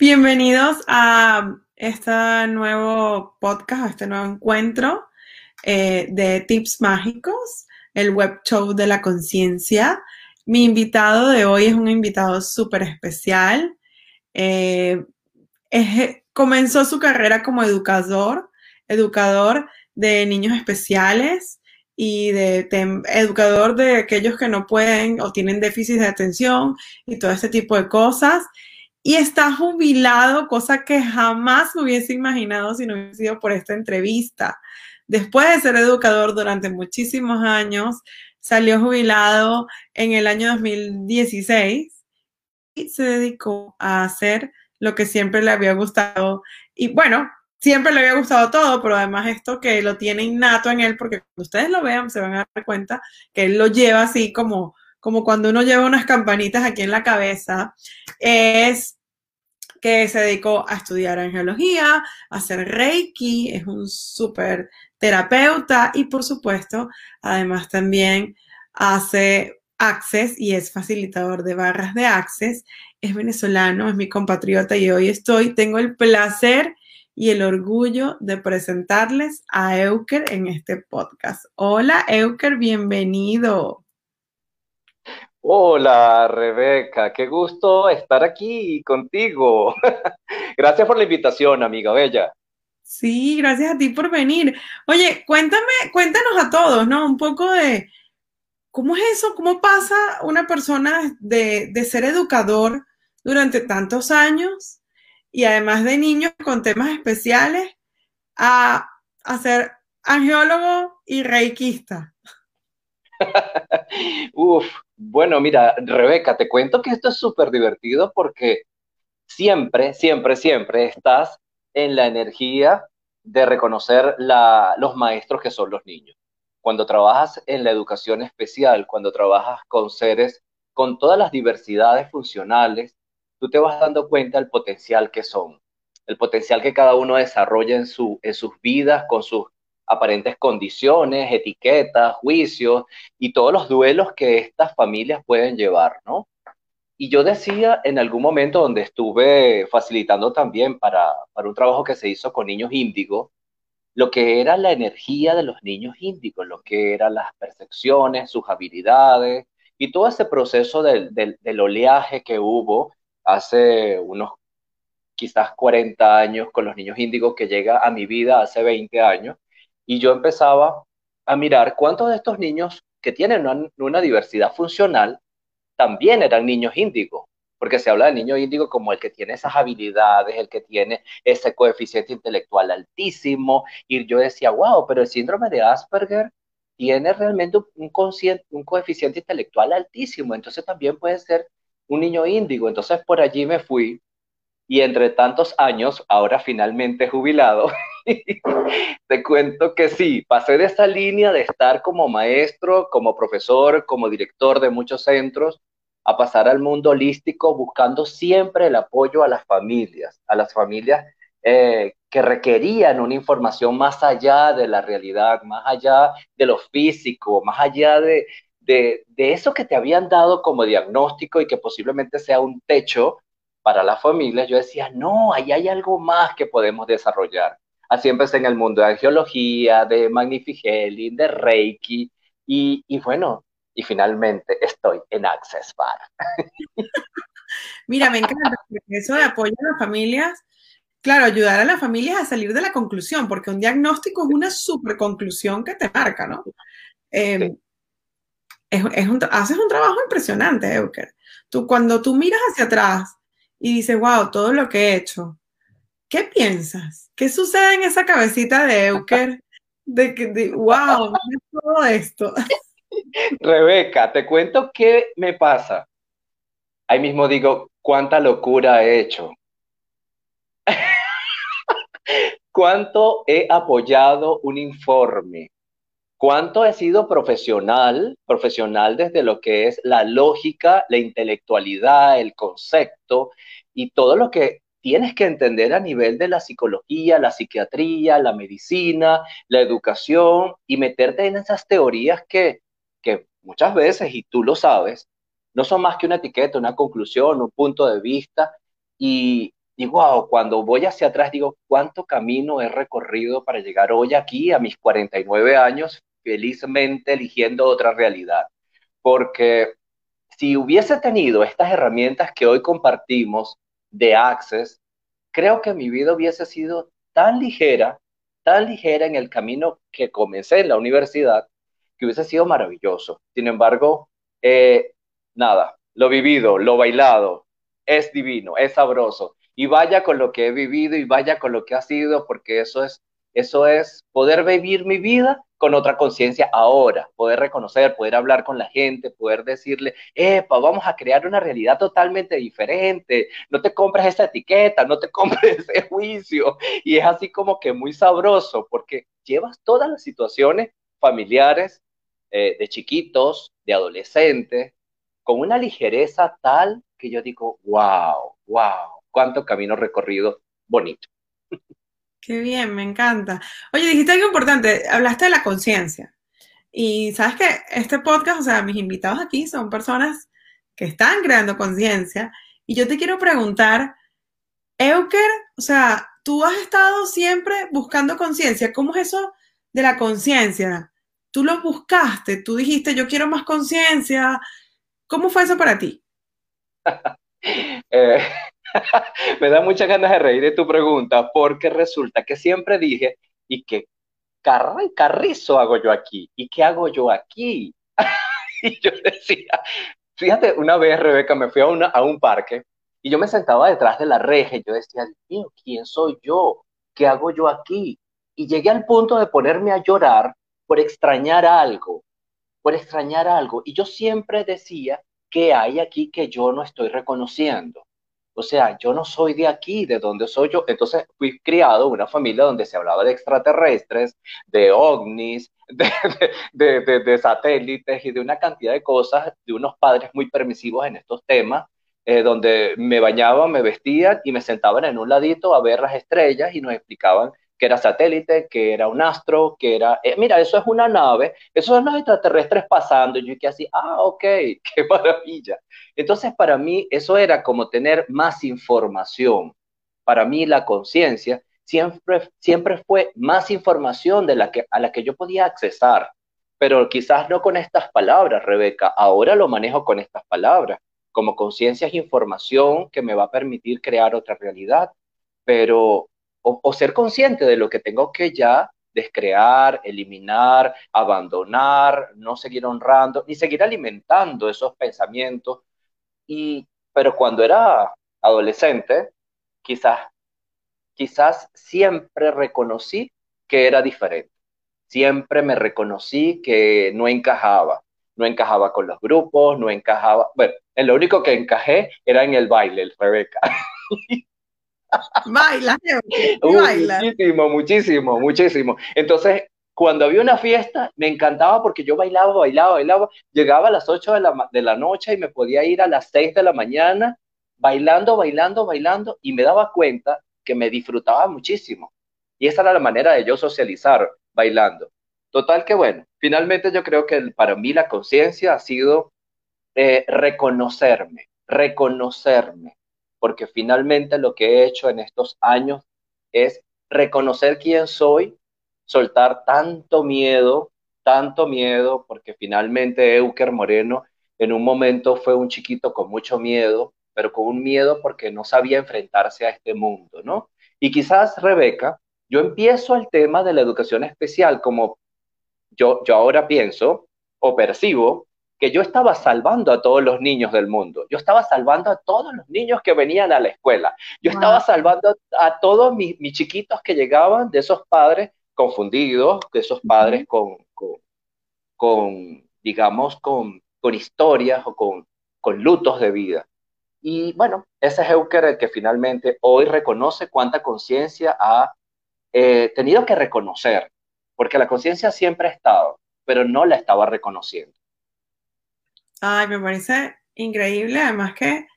[0.00, 5.08] Bienvenidos a este nuevo podcast, a este nuevo encuentro
[5.64, 10.00] eh, de tips mágicos, el web show de la conciencia.
[10.46, 13.76] Mi invitado de hoy es un invitado súper especial.
[14.34, 15.04] Eh,
[16.32, 18.52] comenzó su carrera como educador,
[18.86, 21.58] educador de niños especiales
[21.96, 22.68] y de,
[23.08, 27.74] educador de aquellos que no pueden o tienen déficit de atención y todo este tipo
[27.74, 28.44] de cosas
[29.08, 33.72] y está jubilado, cosa que jamás me hubiese imaginado si no hubiese sido por esta
[33.72, 34.60] entrevista.
[35.06, 38.02] Después de ser educador durante muchísimos años,
[38.38, 42.04] salió jubilado en el año 2016
[42.74, 46.42] y se dedicó a hacer lo que siempre le había gustado.
[46.74, 50.80] Y bueno, siempre le había gustado todo, pero además esto que lo tiene innato en
[50.80, 53.00] él, porque cuando ustedes lo vean se van a dar cuenta
[53.32, 57.02] que él lo lleva así como, como cuando uno lleva unas campanitas aquí en la
[57.02, 57.74] cabeza,
[58.20, 58.97] es
[59.80, 66.24] que se dedicó a estudiar angiología, a hacer reiki, es un súper terapeuta y por
[66.24, 66.88] supuesto,
[67.22, 68.36] además también
[68.72, 72.64] hace Access y es facilitador de barras de Access.
[73.00, 76.74] Es venezolano, es mi compatriota y hoy estoy, tengo el placer
[77.14, 81.44] y el orgullo de presentarles a Euker en este podcast.
[81.54, 83.87] Hola Euker, bienvenido.
[85.40, 89.74] Hola, Rebeca, qué gusto estar aquí contigo.
[90.56, 92.32] gracias por la invitación, amiga Bella.
[92.82, 94.56] Sí, gracias a ti por venir.
[94.86, 97.06] Oye, cuéntame, cuéntanos a todos, ¿no?
[97.06, 97.90] Un poco de
[98.70, 102.86] cómo es eso, cómo pasa una persona de, de ser educador
[103.24, 104.80] durante tantos años
[105.30, 107.70] y además de niños con temas especiales
[108.36, 108.88] a,
[109.24, 112.14] a ser angiólogo y reikista.
[114.34, 114.66] Uf,
[114.98, 118.62] bueno, mira, Rebeca, te cuento que esto es súper divertido porque
[119.26, 121.38] siempre, siempre, siempre estás
[121.72, 122.84] en la energía
[123.22, 126.16] de reconocer los maestros que son los niños.
[126.60, 130.42] Cuando trabajas en la educación especial, cuando trabajas con seres
[130.74, 132.96] con todas las diversidades funcionales,
[133.40, 135.60] tú te vas dando cuenta del potencial que son,
[136.06, 139.46] el potencial que cada uno desarrolla en sus vidas, con sus
[139.88, 142.84] aparentes condiciones, etiquetas, juicios
[143.18, 146.28] y todos los duelos que estas familias pueden llevar, ¿no?
[146.96, 151.94] Y yo decía en algún momento donde estuve facilitando también para, para un trabajo que
[151.94, 153.30] se hizo con niños índigos,
[153.94, 158.44] lo que era la energía de los niños índigos, lo que eran las percepciones, sus
[158.48, 159.46] habilidades
[159.78, 162.94] y todo ese proceso del, del, del oleaje que hubo
[163.24, 164.30] hace unos
[165.14, 169.36] quizás 40 años con los niños índigos que llega a mi vida hace 20 años
[169.88, 170.84] y yo empezaba
[171.26, 173.46] a mirar cuántos de estos niños que tienen
[173.78, 175.18] una, diversidad funcional
[175.76, 177.24] también eran niños índigos,
[177.58, 181.02] porque se habla de niño índigo como el que tiene esas habilidades, el que tiene
[181.24, 186.32] ese coeficiente intelectual altísimo, y yo decía, wow, pero el síndrome de Asperger
[186.76, 187.90] tiene realmente un,
[188.50, 191.48] un coeficiente intelectual altísimo, entonces también puede ser
[191.86, 194.02] un niño índigo, entonces por allí me fui,
[194.68, 197.70] y entre tantos años, ahora finalmente jubilado,
[199.08, 204.10] te cuento que sí, pasé de esa línea de estar como maestro, como profesor, como
[204.10, 205.60] director de muchos centros,
[206.04, 211.04] a pasar al mundo holístico buscando siempre el apoyo a las familias, a las familias
[211.42, 217.42] eh, que requerían una información más allá de la realidad, más allá de lo físico,
[217.44, 218.26] más allá de,
[218.60, 223.18] de, de eso que te habían dado como diagnóstico y que posiblemente sea un techo
[223.62, 224.48] para las familias.
[224.48, 227.58] Yo decía, no, ahí hay algo más que podemos desarrollar.
[227.88, 232.10] Así empecé en el mundo de angiología, de Magnificelli, de Reiki,
[232.46, 233.44] y, y bueno,
[233.74, 235.98] y finalmente estoy en Access Bar.
[237.86, 238.56] Mira, me encanta
[238.88, 240.38] eso de apoyo a las familias.
[241.00, 244.50] Claro, ayudar a las familias a salir de la conclusión, porque un diagnóstico es una
[244.50, 246.44] super conclusión que te marca, ¿no?
[247.10, 247.56] Eh,
[248.70, 251.14] es, es un, haces un trabajo impresionante, Euker.
[251.48, 253.17] Tú, cuando tú miras hacia atrás
[253.60, 255.38] y dices, wow, todo lo que he hecho,
[256.08, 257.10] ¿qué piensas?
[257.14, 259.40] ¿Qué sucede en esa cabecita de Euker?
[259.84, 261.12] De que, wow,
[261.50, 262.34] todo esto.
[263.40, 265.86] Rebeca, te cuento qué me pasa.
[266.86, 269.30] Ahí mismo digo, cuánta locura he hecho.
[272.52, 275.50] cuánto he apoyado un informe,
[276.18, 283.30] cuánto he sido profesional, profesional desde lo que es la lógica, la intelectualidad, el concepto
[283.72, 288.32] y todo lo que tienes que entender a nivel de la psicología, la psiquiatría, la
[288.32, 292.60] medicina, la educación y meterte en esas teorías que,
[293.02, 295.08] que muchas veces, y tú lo sabes,
[295.54, 298.52] no son más que una etiqueta, una conclusión, un punto de vista.
[298.98, 304.14] Y, y wow, cuando voy hacia atrás digo, ¿cuánto camino he recorrido para llegar hoy
[304.14, 308.44] aquí a mis 49 años, felizmente eligiendo otra realidad?
[309.00, 309.72] Porque
[310.36, 313.56] si hubiese tenido estas herramientas que hoy compartimos
[313.90, 314.80] de Access,
[315.30, 317.98] creo que mi vida hubiese sido tan ligera,
[318.42, 321.48] tan ligera en el camino que comencé en la universidad,
[321.96, 323.20] que hubiese sido maravilloso.
[323.34, 324.10] Sin embargo,
[324.42, 324.92] eh,
[325.34, 327.46] nada, lo vivido, lo bailado,
[327.86, 329.34] es divino, es sabroso.
[329.54, 332.60] Y vaya con lo que he vivido y vaya con lo que ha sido, porque
[332.60, 333.02] eso es,
[333.34, 338.58] eso es poder vivir mi vida con otra conciencia ahora, poder reconocer, poder hablar con
[338.58, 344.06] la gente, poder decirle, epa, vamos a crear una realidad totalmente diferente, no te compres
[344.06, 346.56] esa etiqueta, no te compres ese juicio.
[346.84, 350.70] Y es así como que muy sabroso, porque llevas todas las situaciones
[351.00, 351.82] familiares,
[352.30, 354.74] eh, de chiquitos, de adolescentes,
[355.22, 361.08] con una ligereza tal que yo digo, wow, wow, cuánto camino recorrido bonito.
[362.28, 363.40] Qué bien, me encanta.
[363.72, 366.14] Oye, dijiste algo importante, hablaste de la conciencia.
[366.70, 370.28] Y sabes que este podcast, o sea, mis invitados aquí son personas
[370.76, 372.30] que están creando conciencia.
[372.66, 373.96] Y yo te quiero preguntar,
[374.76, 378.74] Euker, o sea, tú has estado siempre buscando conciencia.
[378.74, 379.32] ¿Cómo es eso
[379.72, 380.92] de la conciencia?
[381.30, 384.38] Tú lo buscaste, tú dijiste, yo quiero más conciencia.
[385.06, 386.04] ¿Cómo fue eso para ti?
[387.90, 388.18] eh,
[389.40, 393.16] Me da muchas ganas de reír de tu pregunta porque resulta que siempre dije,
[393.48, 393.86] ¿y qué
[394.94, 396.30] carrizo hago yo aquí?
[396.36, 397.74] ¿Y qué hago yo aquí?
[398.62, 399.60] y yo decía,
[400.16, 402.62] fíjate, una vez, Rebeca, me fui a, una, a un parque
[403.02, 406.64] y yo me sentaba detrás de la reja y yo decía, Dios ¿quién soy yo?
[406.94, 407.98] ¿Qué hago yo aquí?
[408.36, 410.34] Y llegué al punto de ponerme a llorar
[410.66, 412.04] por extrañar algo,
[412.62, 413.62] por extrañar algo.
[413.64, 415.00] Y yo siempre decía,
[415.30, 417.87] ¿qué hay aquí que yo no estoy reconociendo?
[418.38, 420.64] O sea, yo no soy de aquí, ¿de dónde soy yo?
[420.68, 425.50] Entonces fui criado en una familia donde se hablaba de extraterrestres, de ovnis,
[426.52, 431.24] de, satélites y de una cantidad de cosas, de unos padres muy permisivos en estos
[431.26, 431.66] temas,
[432.04, 435.96] eh, donde me bañaban, me vestían y me sentaban en un ladito a ver las
[435.96, 440.40] estrellas y nos explicaban que era satélite, que era un astro, que era, eh, mira,
[440.40, 444.84] eso es una nave, esos son los extraterrestres pasando, yo que así, ah, ok, qué
[444.88, 445.58] maravilla.
[445.98, 449.52] Entonces, para mí, eso era como tener más información.
[450.04, 455.02] Para mí, la conciencia siempre, siempre fue más información de la que, a la que
[455.02, 456.10] yo podía accesar,
[456.56, 460.78] pero quizás no con estas palabras, Rebeca, ahora lo manejo con estas palabras.
[461.12, 464.90] Como conciencia es información que me va a permitir crear otra realidad,
[465.44, 466.08] pero
[466.42, 473.24] o, ser consciente de lo que tengo que ya descrear, eliminar, abandonar, no seguir honrando,
[473.26, 475.60] ni seguir alimentando esos pensamientos.
[476.28, 479.08] Y, pero cuando era adolescente,
[479.62, 479.98] quizás,
[480.94, 483.10] quizás siempre reconocí
[483.48, 484.30] que era diferente.
[484.86, 487.82] Siempre me reconocí que no encajaba.
[488.14, 490.28] No encajaba con los grupos, no encajaba.
[490.34, 493.40] Bueno, en lo único que encajé era en el baile, el Rebeca.
[495.26, 495.78] Baila,
[496.42, 497.00] baila.
[497.00, 498.76] Muchísimo, muchísimo, muchísimo.
[498.94, 499.44] Entonces,
[499.78, 503.08] cuando había una fiesta, me encantaba porque yo bailaba, bailaba, bailaba.
[503.30, 506.10] Llegaba a las 8 de la, de la noche y me podía ir a las
[506.10, 507.16] 6 de la mañana
[507.58, 511.92] bailando, bailando, bailando y me daba cuenta que me disfrutaba muchísimo.
[512.40, 514.90] Y esa era la manera de yo socializar bailando.
[515.30, 519.12] Total que bueno, finalmente yo creo que para mí la conciencia ha sido
[519.76, 522.76] eh, reconocerme, reconocerme,
[523.20, 525.84] porque finalmente lo que he hecho en estos años
[526.32, 528.37] es reconocer quién soy,
[528.88, 534.04] soltar tanto miedo, tanto miedo, porque finalmente Euker Moreno
[534.38, 538.44] en un momento fue un chiquito con mucho miedo, pero con un miedo porque no
[538.44, 540.50] sabía enfrentarse a este mundo, ¿no?
[540.80, 544.98] Y quizás, Rebeca, yo empiezo el tema de la educación especial como
[545.70, 547.08] yo, yo ahora pienso
[547.40, 548.26] o percibo
[548.58, 551.06] que yo estaba salvando a todos los niños del mundo.
[551.10, 553.94] Yo estaba salvando a todos los niños que venían a la escuela.
[554.20, 559.80] Yo estaba salvando a, todos mis, chiquitos que llegaban de esos padres confundidos, de esos
[559.82, 560.56] padres con,
[561.76, 565.06] con, digamos, con, con, historias o con,
[565.40, 566.48] con lutos de vida.
[567.00, 571.72] Y bueno, ese es Euker el que finalmente hoy reconoce cuánta conciencia ha
[572.32, 573.92] eh, tenido que reconocer,
[574.34, 577.78] porque la conciencia siempre ha estado, pero no la estaba reconociendo.
[579.20, 581.68] Ay, me parece increíble, además que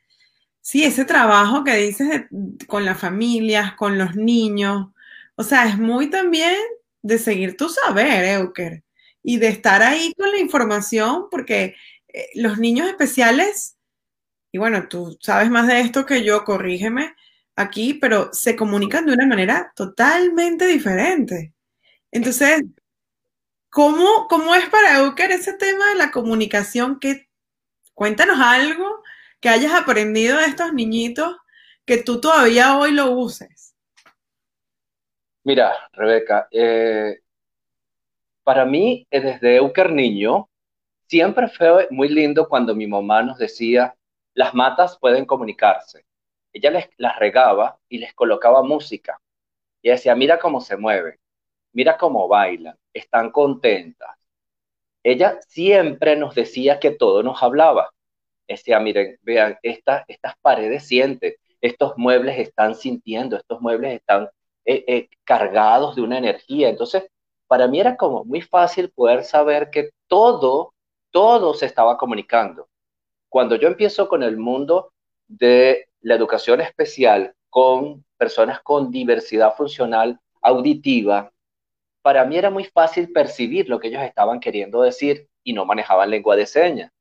[0.62, 2.26] sí, ese trabajo que dices
[2.68, 4.88] con las familias, con los niños,
[5.42, 6.56] o sea, es muy también
[7.02, 8.84] de seguir tu saber, Euker,
[9.24, 11.76] y de estar ahí con la información, porque
[12.10, 13.76] eh, los niños especiales,
[14.52, 17.16] y bueno, tú sabes más de esto que yo, corrígeme
[17.56, 21.56] aquí, pero se comunican de una manera totalmente diferente.
[22.12, 22.62] Entonces,
[23.72, 27.00] ¿cómo, cómo es para Euker ese tema de la comunicación?
[27.00, 27.30] Que,
[27.96, 29.02] cuéntanos algo
[29.40, 31.36] que hayas aprendido de estos niñitos
[31.86, 33.61] que tú todavía hoy lo uses.
[35.44, 37.20] Mira, Rebeca, eh,
[38.44, 40.50] para mí, desde Euker niño,
[41.08, 43.96] siempre fue muy lindo cuando mi mamá nos decía,
[44.34, 46.06] las matas pueden comunicarse.
[46.54, 49.20] Ella les, las regaba y les colocaba música.
[49.82, 51.20] Y decía, mira cómo se mueven,
[51.74, 54.16] mira cómo bailan, están contentas.
[55.04, 57.92] Ella siempre nos decía que todo nos hablaba.
[58.48, 60.06] Decía, miren, vean, estas
[60.42, 64.30] paredes sienten, estos muebles están sintiendo, estos muebles están
[64.66, 66.70] eh, eh, cargados de una energía.
[66.70, 67.08] Entonces,
[67.48, 70.74] para mí era como muy fácil poder saber que todo,
[71.12, 72.68] todo se estaba comunicando.
[73.30, 74.94] Cuando yo empiezo con el mundo
[75.28, 81.32] de la educación especial con personas con diversidad funcional auditiva,
[82.02, 86.10] para mí era muy fácil percibir lo que ellos estaban queriendo decir y no manejaban
[86.10, 86.92] lengua de señas.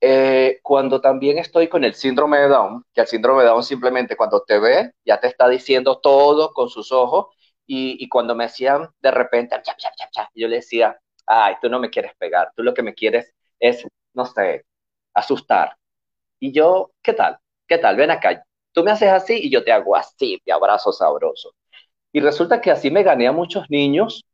[0.00, 4.16] Eh, cuando también estoy con el síndrome de Down, que el síndrome de Down simplemente
[4.16, 7.28] cuando te ve ya te está diciendo todo con sus ojos
[7.66, 9.56] y, cuando me hacían de repente,
[10.34, 13.86] yo le decía, ay, tú no me quieres pegar, tú lo que me quieres es,
[14.12, 14.66] no sé,
[15.14, 15.76] asustar.
[16.40, 17.38] Y yo, ¿qué tal?
[17.66, 17.96] ¿Qué tal?
[17.96, 18.44] Ven acá.
[18.72, 21.54] Tú me haces así y yo te hago así, te abrazo sabroso.
[22.12, 24.24] Y resulta que así me gané a muchos niños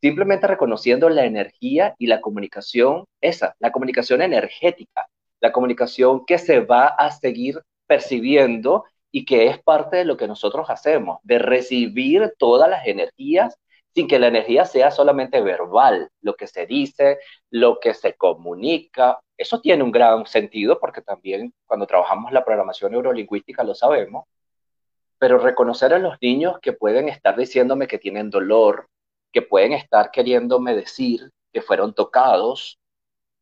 [0.00, 5.06] simplemente reconociendo la energía y la comunicación, esa, la comunicación energética,
[5.40, 10.28] la comunicación que se va a seguir percibiendo y que es parte de lo que
[10.28, 13.58] nosotros hacemos, de recibir todas las energías
[13.94, 17.18] sin que la energía sea solamente verbal, lo que se dice,
[17.50, 19.18] lo que se comunica.
[19.36, 24.26] Eso tiene un gran sentido porque también cuando trabajamos la programación neurolingüística lo sabemos,
[25.18, 28.88] pero reconocer a los niños que pueden estar diciéndome que tienen dolor,
[29.32, 32.78] que pueden estar queriéndome decir que fueron tocados,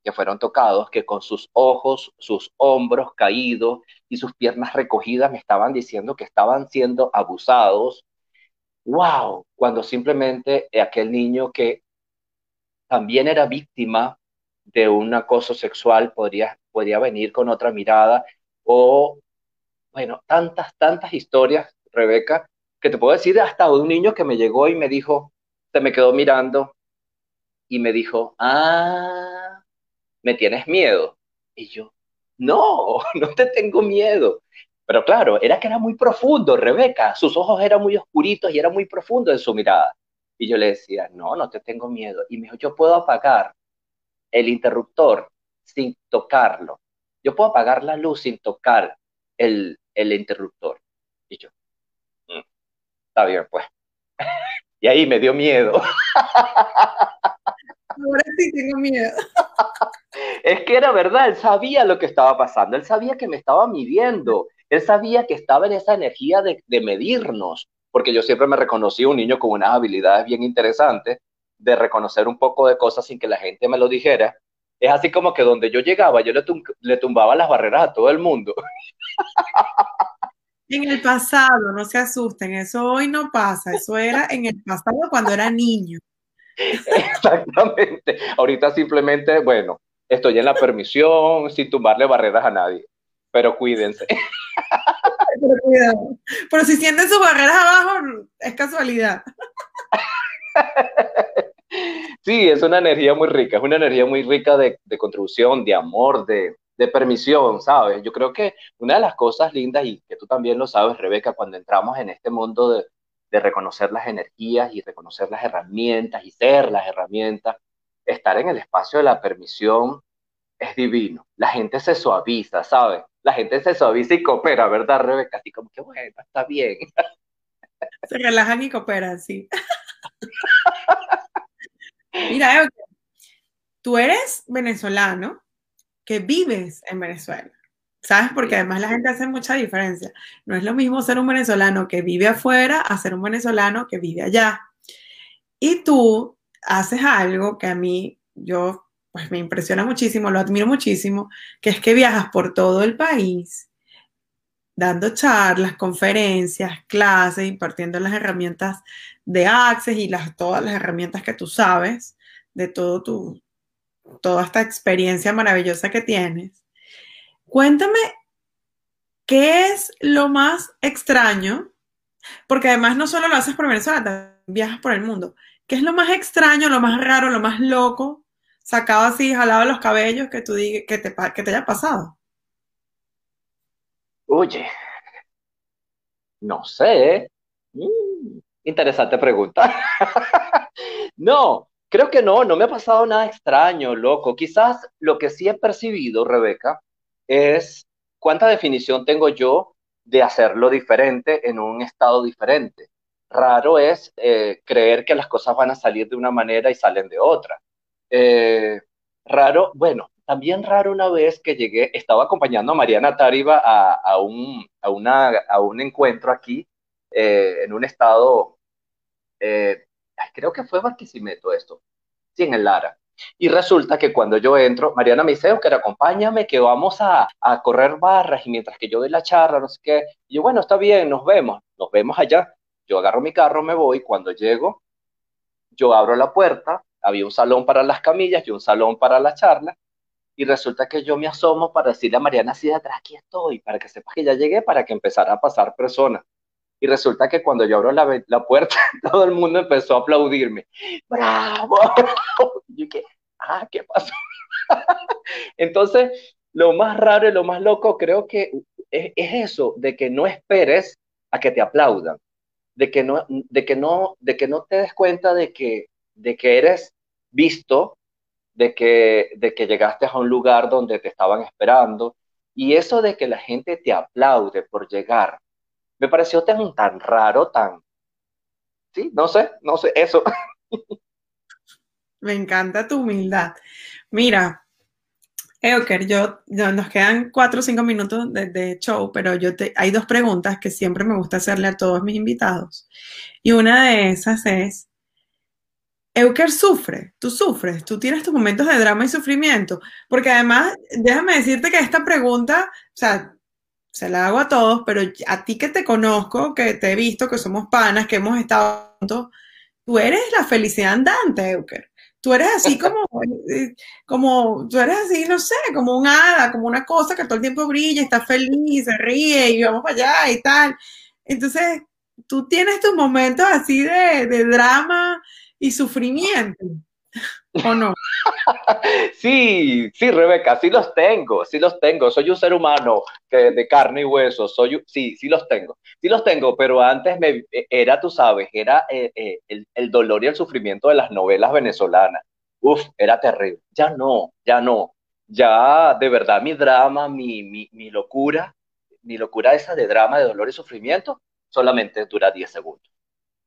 [0.05, 5.39] que fueron tocados, que con sus ojos, sus hombros caídos y sus piernas recogidas me
[5.39, 8.05] estaban diciendo que estaban siendo abusados.
[8.85, 9.45] ¡Wow!
[9.55, 11.83] Cuando simplemente aquel niño que
[12.89, 14.19] también era víctima
[14.65, 18.25] de un acoso sexual podría, podría venir con otra mirada
[18.65, 19.19] o,
[19.93, 22.47] bueno, tantas, tantas historias, Rebeca,
[22.81, 25.33] que te puedo decir hasta un niño que me llegó y me dijo,
[25.73, 26.73] se me quedó mirando
[27.69, 29.63] y me dijo, ah,
[30.23, 31.19] ¿me tienes miedo?
[31.55, 31.93] Y yo,
[32.39, 34.43] no, no te tengo miedo.
[34.87, 38.71] Pero claro, era que era muy profundo, Rebeca, sus ojos eran muy oscuritos y era
[38.71, 39.95] muy profundo en su mirada.
[40.39, 42.25] Y yo le decía, no, no te tengo miedo.
[42.31, 43.55] Y me dijo, yo puedo apagar
[44.31, 45.29] el interruptor
[45.65, 46.81] sin tocarlo.
[47.25, 48.97] Yo puedo apagar la luz sin tocar
[49.39, 50.79] el, el interruptor.
[51.29, 51.51] Y yo,
[52.29, 52.41] mm,
[53.11, 53.67] está bien, pues.
[54.81, 55.73] y ahí me dio miedo.
[57.89, 59.11] Ahora sí tengo miedo.
[60.43, 63.67] Es que era verdad, él sabía lo que estaba pasando, él sabía que me estaba
[63.67, 69.05] midiendo, él sabía que estaba en esa energía de, medirnos, porque yo siempre me reconocí
[69.05, 71.19] un niño con unas habilidades bien interesantes
[71.59, 74.37] de reconocer un poco de cosas sin que la gente me lo dijera.
[74.81, 76.45] Es así como que donde yo llegaba, yo le,
[76.81, 78.55] le tumbaba las barreras a todo el mundo.
[80.69, 84.99] En el pasado, no se asusten, eso hoy no pasa, eso era en el pasado
[85.09, 85.99] cuando era niño.
[86.57, 88.19] Exactamente.
[88.37, 92.85] Ahorita simplemente, bueno, estoy en la permisión sin tumbarle barreras a nadie.
[93.31, 94.07] Pero cuídense.
[95.41, 96.19] Pero cuidado.
[96.51, 99.23] Pero si sienten sus barreras abajo, es casualidad.
[102.23, 106.27] Sí, es una energía muy rica, es una energía muy rica de, contribución, de amor,
[106.27, 108.03] de, de, permisión, ¿sabes?
[108.03, 111.33] Yo creo que una de las cosas lindas, y que tú también lo sabes, Rebeca,
[111.33, 112.87] cuando entramos en este mundo de,
[113.31, 117.57] de reconocer las energías y reconocer las herramientas y ser las herramientas,
[118.05, 120.01] estar en el espacio de la permisión
[120.59, 121.27] es divino.
[121.37, 123.03] La gente se suaviza, ¿sabes?
[123.23, 125.39] La gente se suaviza y coopera, ¿verdad, Rebeca?
[125.39, 126.79] Así como que, bueno, está bien.
[128.09, 129.49] Se relajan y cooperan, sí.
[132.13, 132.69] Mira,
[133.83, 135.43] tú eres venezolano
[136.09, 137.51] que vives en Venezuela.
[138.03, 138.31] ¿Sabes?
[138.35, 140.11] Porque además la gente hace mucha diferencia.
[140.47, 143.99] No es lo mismo ser un venezolano que vive afuera a ser un venezolano que
[143.99, 144.59] vive allá.
[145.61, 151.29] Y tú haces algo que a mí, yo, pues me impresiona muchísimo, lo admiro muchísimo,
[151.61, 153.69] que es que viajas por todo el país
[154.75, 158.79] dando charlas, conferencias, clases, impartiendo las herramientas
[159.27, 162.17] de Access y las, todas las herramientas que tú sabes
[162.55, 163.43] de todo tu,
[164.21, 166.65] toda esta experiencia maravillosa que tienes.
[167.47, 167.99] Cuéntame,
[169.27, 171.73] ¿qué es lo más extraño?
[172.47, 175.35] Porque además no solo lo haces por Venezuela, viajas por el mundo.
[175.67, 178.25] ¿Qué es lo más extraño, lo más raro, lo más loco,
[178.63, 182.19] sacado así, jalado los cabellos que tú digas que te, haya pasado?
[184.27, 184.67] Oye,
[186.41, 187.31] no sé.
[187.73, 189.75] Mm, interesante pregunta.
[191.17, 194.37] no, creo que no, no me ha pasado nada extraño, loco.
[194.37, 196.81] Quizás lo que sí he percibido, Rebeca,
[197.27, 197.87] es
[198.19, 202.89] cuánta definición tengo yo de hacerlo diferente en un estado diferente.
[203.31, 207.09] Raro es eh, creer que las cosas van a salir de una manera y salen
[207.09, 207.61] de otra.
[208.11, 208.81] Eh,
[209.27, 214.67] raro, bueno, también raro una vez que llegué, estaba acompañando a Mariana Tariba a, un,
[214.81, 216.67] a, una, a un encuentro aquí
[217.11, 218.57] eh, en un estado,
[220.33, 221.83] creo que fue Barquisimeto esto,
[222.35, 222.99] sí, en el Lara.
[223.37, 227.29] Y resulta que cuando yo entro, Mariana me dice, que acompáñame, que vamos a,
[227.63, 230.05] correr barras y mientras que yo doy la charla, no sé qué.
[230.29, 232.55] Y yo, bueno, está bien, nos vemos, nos vemos allá.
[232.87, 234.83] Yo agarro mi carro, me voy, cuando llego,
[235.71, 239.35] yo abro la puerta, había un salón para las camillas y un salón para la
[239.35, 239.77] charla,
[240.37, 243.59] y resulta que yo me asomo para decirle a Mariana así de atrás, aquí estoy,
[243.61, 246.23] para que sepas que ya llegué, para que empezara a pasar personas.
[246.81, 248.77] Y resulta que cuando yo abro la, la puerta,
[249.13, 250.67] todo el mundo empezó a aplaudirme.
[251.09, 251.79] ¡Bravo!
[252.69, 253.05] Yo que,
[253.41, 254.13] ah, ¿qué pasó?
[255.57, 258.53] Entonces, lo más raro y lo más loco creo que
[258.91, 260.99] es, eso, de que no esperes
[261.31, 262.17] a que te aplaudan,
[262.75, 266.37] de que no, de que no, de que no te des cuenta de que, de
[266.37, 266.95] que eres
[267.31, 267.99] visto,
[268.55, 272.17] de que, de que llegaste a un lugar donde te estaban esperando,
[272.55, 275.39] y eso de que la gente te aplaude por llegar,
[275.99, 277.83] me pareció tan, tan raro, tan,
[278.95, 280.23] sí, no sé, no sé, eso.
[282.21, 283.55] Me encanta tu humildad.
[284.11, 284.67] Mira,
[285.61, 290.07] Euker, yo, nos quedan cuatro o cinco minutos de, show, pero yo te, hay dos
[290.07, 292.89] preguntas que siempre me gusta hacerle a todos mis invitados.
[293.43, 294.89] Y una de esas es,
[296.15, 301.37] Euker sufre, tú sufres, tú tienes tus momentos de drama y sufrimiento, porque además, déjame
[301.37, 303.35] decirte que esta pregunta, o sea,
[303.99, 307.29] se la hago a todos, pero a ti que te conozco, que te he visto,
[307.29, 309.27] que somos panas, que hemos estado juntos,
[309.85, 311.91] tú eres la felicidad andante, Euker.
[312.21, 313.09] Tú eres así como,
[313.51, 313.75] eh,
[314.07, 317.41] como, tú eres así, no sé, como un hada, como una cosa que todo el
[317.41, 320.77] tiempo brilla, está feliz, se ríe y vamos para allá y tal.
[321.25, 321.83] Entonces,
[322.29, 325.21] tú tienes tus momentos así de, de drama
[325.59, 326.67] y sufrimiento.
[327.65, 327.93] ¿O no?
[329.15, 332.11] Sí, sí, Rebeca, sí los tengo, sí los tengo.
[332.11, 334.49] Soy un ser humano de carne y hueso.
[334.49, 335.79] Soy, sí, sí los tengo.
[336.01, 339.39] Sí los tengo, pero antes e, era, tú sabes, era eh, eh,
[339.75, 342.23] el, dolor y el sufrimiento de las novelas venezolanas.
[342.61, 343.61] Uf, era terrible.
[343.73, 344.95] Ya no, ya no.
[345.27, 348.55] Ya, de verdad, mi drama, mi, mi, mi locura,
[349.03, 352.91] mi locura esa de drama, de dolor y sufrimiento, solamente dura 10 segundos.